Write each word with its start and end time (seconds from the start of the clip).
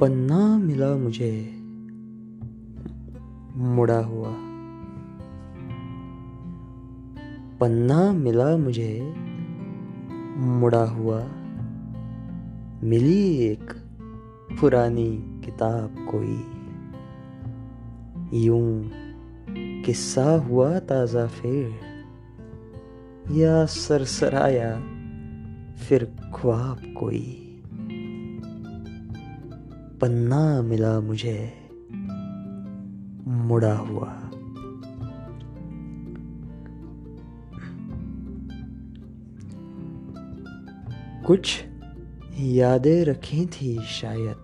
पन्ना 0.00 0.58
मिला 0.58 0.96
मुझे। 0.96 1.56
मुड़ा 3.56 3.98
हुआ। 3.98 4.28
पन्ना 7.60 8.12
मिला 8.12 8.56
मुझे। 8.56 9.14
मुड़ा 10.36 10.84
हुआ। 10.84 11.28
मिली 12.82 13.36
एक 13.36 13.70
पुरानी 14.60 15.40
किताब 15.44 16.06
कोई। 16.14 16.44
यूँ 18.40 18.90
किस्सा 19.82 20.30
हुआ 20.30 20.78
ताज़ा 20.78 21.26
फिर। 21.26 21.74
या 23.32 23.66
सरसराया 23.66 24.80
फिर 25.74 26.16
ख्वाब 26.34 26.94
कोई। 27.00 27.42
पन्ना 30.06 30.62
मिला 30.62 31.00
मुझे। 31.00 31.52
मुड़ा 33.28 33.76
हुआ। 33.76 34.12
कुछ 41.26 41.64
यादें 42.40 43.04
रखी 43.04 43.46
थी 43.46 43.78
शायद। 43.82 44.42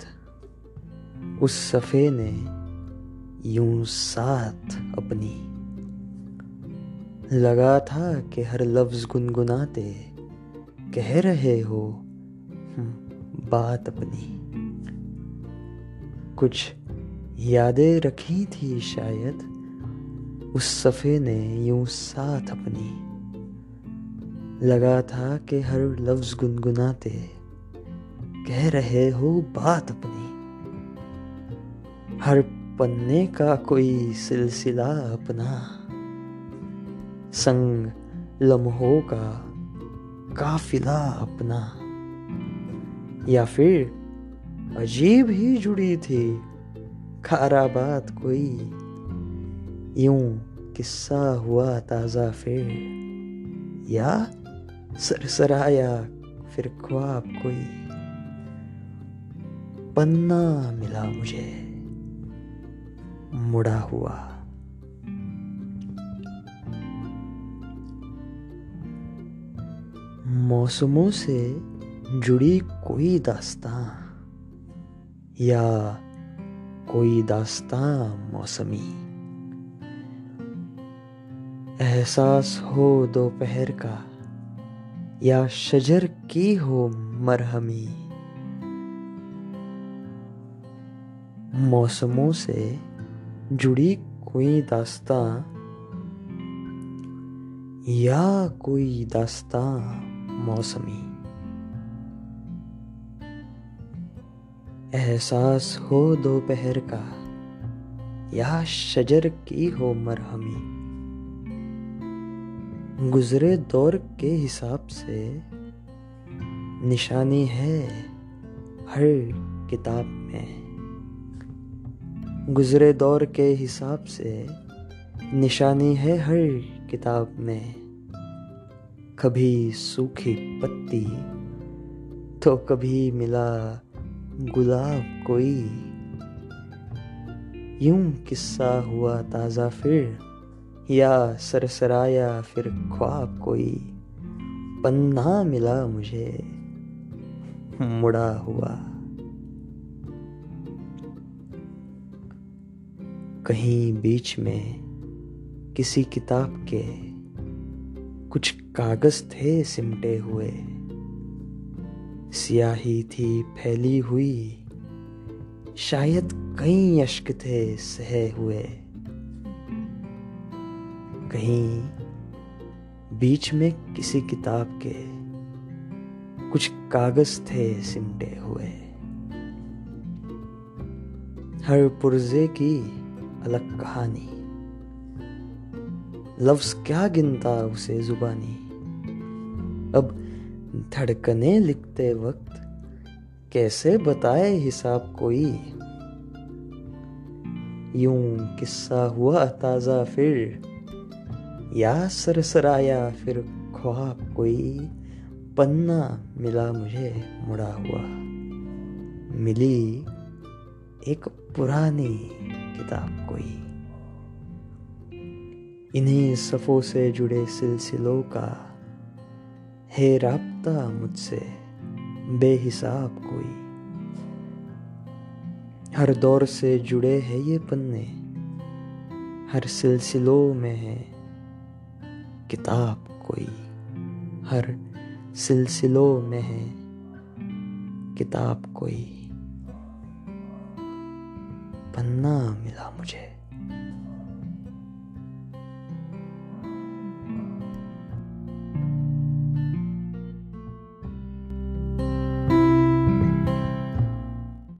उस 1.42 1.70
सफ़े 1.70 2.11
ने 2.12 2.33
यूँ 3.50 3.84
साथ 3.84 4.77
अपनी। 4.98 5.53
लगा 7.37 7.81
था 7.81 8.20
कि 8.20 8.42
हर 8.42 8.62
लफ्ज 8.62 9.05
गुनगुनाते। 9.05 10.12
कह 10.94 11.20
रहे 11.20 11.61
हो 11.61 11.91
हम्म, 12.77 12.92
बात 13.50 13.89
अपनी। 13.89 14.42
कुछ 16.38 16.75
यादें 17.38 18.00
रखी 18.00 18.47
थी 18.47 18.80
शायद। 18.80 19.52
उस 20.56 20.83
सफ़े 20.83 21.19
ने 21.19 21.66
यूँ 21.66 21.86
साथ 21.86 22.41
अपनी। 22.41 23.12
लगा 24.66 25.03
था 25.03 25.36
कि 25.36 25.60
हर 25.60 25.80
लफ्ज 25.80 26.36
गुनगुनाते। 26.41 27.30
कह 28.48 28.70
रहे 28.70 29.10
हो 29.10 29.41
बात 29.41 29.91
अपनी। 29.91 30.33
हर 32.19 32.42
पन्ने 32.78 33.27
का 33.27 33.56
कोई 33.56 34.12
सिलसिला 34.12 34.86
अपना। 34.86 35.78
संग 37.33 37.91
लम्हों 38.42 39.00
का 39.00 39.44
काफिला 40.34 41.10
अपना। 41.10 41.72
या 43.33 43.44
फिर 43.44 44.02
अजीब 44.77 45.31
ही 45.31 45.56
जुड़ी 45.56 45.97
थी। 45.97 46.41
खारा 47.25 47.67
बात 47.67 48.11
कोई। 48.11 48.59
यूँ 50.05 50.53
किस्सा 50.73 51.34
हुआ 51.34 51.78
ताज़ा 51.78 52.31
फिर। 52.31 52.62
या 53.91 54.31
सरसराया 54.98 56.05
फिर 56.56 56.69
ख्वाब 56.69 57.23
कोई। 57.43 57.65
पन्ना 59.97 60.73
मिला 60.73 61.05
मुझे। 61.05 61.75
मुड़ा 63.34 63.81
हुआ। 63.81 64.28
मौसमों 70.27 71.10
से 71.10 71.56
जुड़ी 72.21 72.59
कोई 72.59 73.19
दास्तां 73.19 74.02
या 75.41 75.94
कोई 76.93 77.22
दास्तां 77.22 78.32
मौसमी। 78.32 79.12
एहसास 81.84 82.62
हो 82.65 83.06
दोपहर 83.06 83.71
का, 83.71 84.04
या 85.22 85.47
शजर 85.47 86.06
की 86.06 86.54
हो 86.54 86.88
मरहमी। 86.98 87.88
मौसमों 91.54 92.32
से 92.32 92.78
जुड़ी 93.53 93.94
कोई 94.32 94.62
दास्तां, 94.62 95.53
या 97.92 98.48
कोई 98.48 99.04
दास्तां 99.04 99.81
मौसमी। 100.34 101.12
एहसास 104.94 105.78
हो 105.91 106.16
दोपहर 106.16 106.78
का, 106.78 107.03
या 108.36 108.64
शजर 108.64 109.28
की 109.28 109.66
हो 109.66 109.94
मरहमी। 109.94 110.82
गुजरे 113.10 113.56
दौर 113.56 113.97
के 114.20 114.26
हिसाब 114.26 114.86
से 114.86 115.42
निशानी 116.88 117.47
है 117.47 117.86
हर 118.88 119.30
किताब 119.70 120.04
में। 120.04 120.62
गुजरे 122.48 122.92
दौर 122.92 123.24
के 123.24 123.48
हिसाब 123.54 124.04
से 124.04 124.47
निशानी 125.34 125.94
है 125.94 126.19
हर 126.19 126.62
किताब 126.91 127.36
में। 127.38 127.74
कभी 129.19 129.72
सूखी 129.72 130.60
पत्ती 130.60 131.04
तो 132.38 132.56
कभी 132.56 133.10
मिला 133.10 133.80
गुलाब 134.42 135.25
कोई। 135.26 135.58
यूँ 137.86 138.12
किस्सा 138.12 138.80
हुआ 138.80 139.22
ताज़ा 139.22 139.69
फिर, 139.69 140.19
या 140.91 141.34
सरसराया 141.34 142.41
फिर 142.41 142.64
ख्वाब 142.69 143.41
कोई। 143.44 143.94
पन्ना 144.84 145.44
मिला 145.44 145.86
मुझे, 145.86 146.44
मुड़ा 147.80 148.36
हुआ। 148.36 148.78
कहीं 153.47 153.92
बीच 153.92 154.38
में 154.38 154.82
किसी 155.76 156.04
किताब 156.04 156.66
के 156.74 156.84
कुछ 158.28 158.50
कागज़ 158.50 159.22
थे 159.22 159.64
सिमटे 159.64 160.19
हुए। 160.19 160.53
सियाही 162.32 163.03
थी 163.03 163.43
फैली 163.43 163.98
हुई। 163.98 164.65
शायद 165.76 166.56
कई 166.60 167.00
अश्क 167.00 167.32
थे 167.32 167.76
सहे 167.76 168.31
हुए। 168.31 168.62
कहीं 171.32 171.82
बीच 173.19 173.54
में 173.54 173.94
किसी 173.94 174.21
किताब 174.21 174.81
के 174.87 174.94
कुछ 176.50 176.71
कागज़ 176.92 177.41
थे 177.41 177.82
सिमटे 177.82 178.38
हुए। 178.42 178.69
हर 181.65 181.88
पुर्जे 181.88 182.48
की 182.48 182.78
अलग 183.42 183.81
कहानी। 183.81 184.28
लफ्ज 186.44 186.75
क्या 186.87 187.09
गिनता 187.09 187.50
उसे 187.50 188.03
जुबानी। 188.03 188.54
अब 189.98 190.22
धड़कने 190.77 191.59
लिखते 191.59 192.15
वक्त 192.15 192.63
कैसे 193.53 193.98
बताए 193.98 194.54
हिसाब 194.54 195.16
कोई? 195.19 195.45
यूँ 197.97 198.57
किस्सा 198.57 199.04
हुआ 199.04 199.45
ताज़ा 199.45 200.04
फिर, 200.04 200.63
या 201.77 202.09
सरसराया 202.09 203.10
फिर 203.10 203.41
ख्वाब 203.77 204.34
कोई? 204.36 204.78
पन्ना 205.59 206.24
मिला 206.36 206.72
मुझे 206.72 207.24
मुड़ा 207.42 207.72
हुआ। 207.72 208.03
मिली 209.39 210.07
एक 211.09 211.28
पुरानी 211.28 212.30
किताब 212.77 213.27
कोई। 213.28 213.59
इन्हीं 216.01 216.34
सफ़ों 216.34 216.80
से 216.80 217.13
जुड़े 217.13 217.47
सिलसिलों 217.47 218.22
का 218.22 218.72
है 219.98 220.18
राब्ता 220.18 220.89
मुझसे, 220.89 221.48
बेहिसाब 222.39 223.22
कोई। 223.30 223.62
हर 225.97 226.15
दौर 226.15 226.47
से 226.47 226.78
जुड़े 226.78 227.21
हैं 227.21 227.39
ये 227.39 227.59
पन्ने, 227.59 228.03
हर 229.53 229.66
सिलसिलों 229.66 230.54
में 230.54 230.77
है 230.77 231.12
किताब 232.50 233.24
कोई। 233.28 233.48
हर 234.50 234.77
सिलसिलों 235.34 236.22
में 236.22 236.42
है 236.42 236.74
किताब 238.15 238.72
कोई। 238.74 239.30
पन्ना 241.97 242.59
मिला 242.65 242.95
मुझे। 242.98 243.32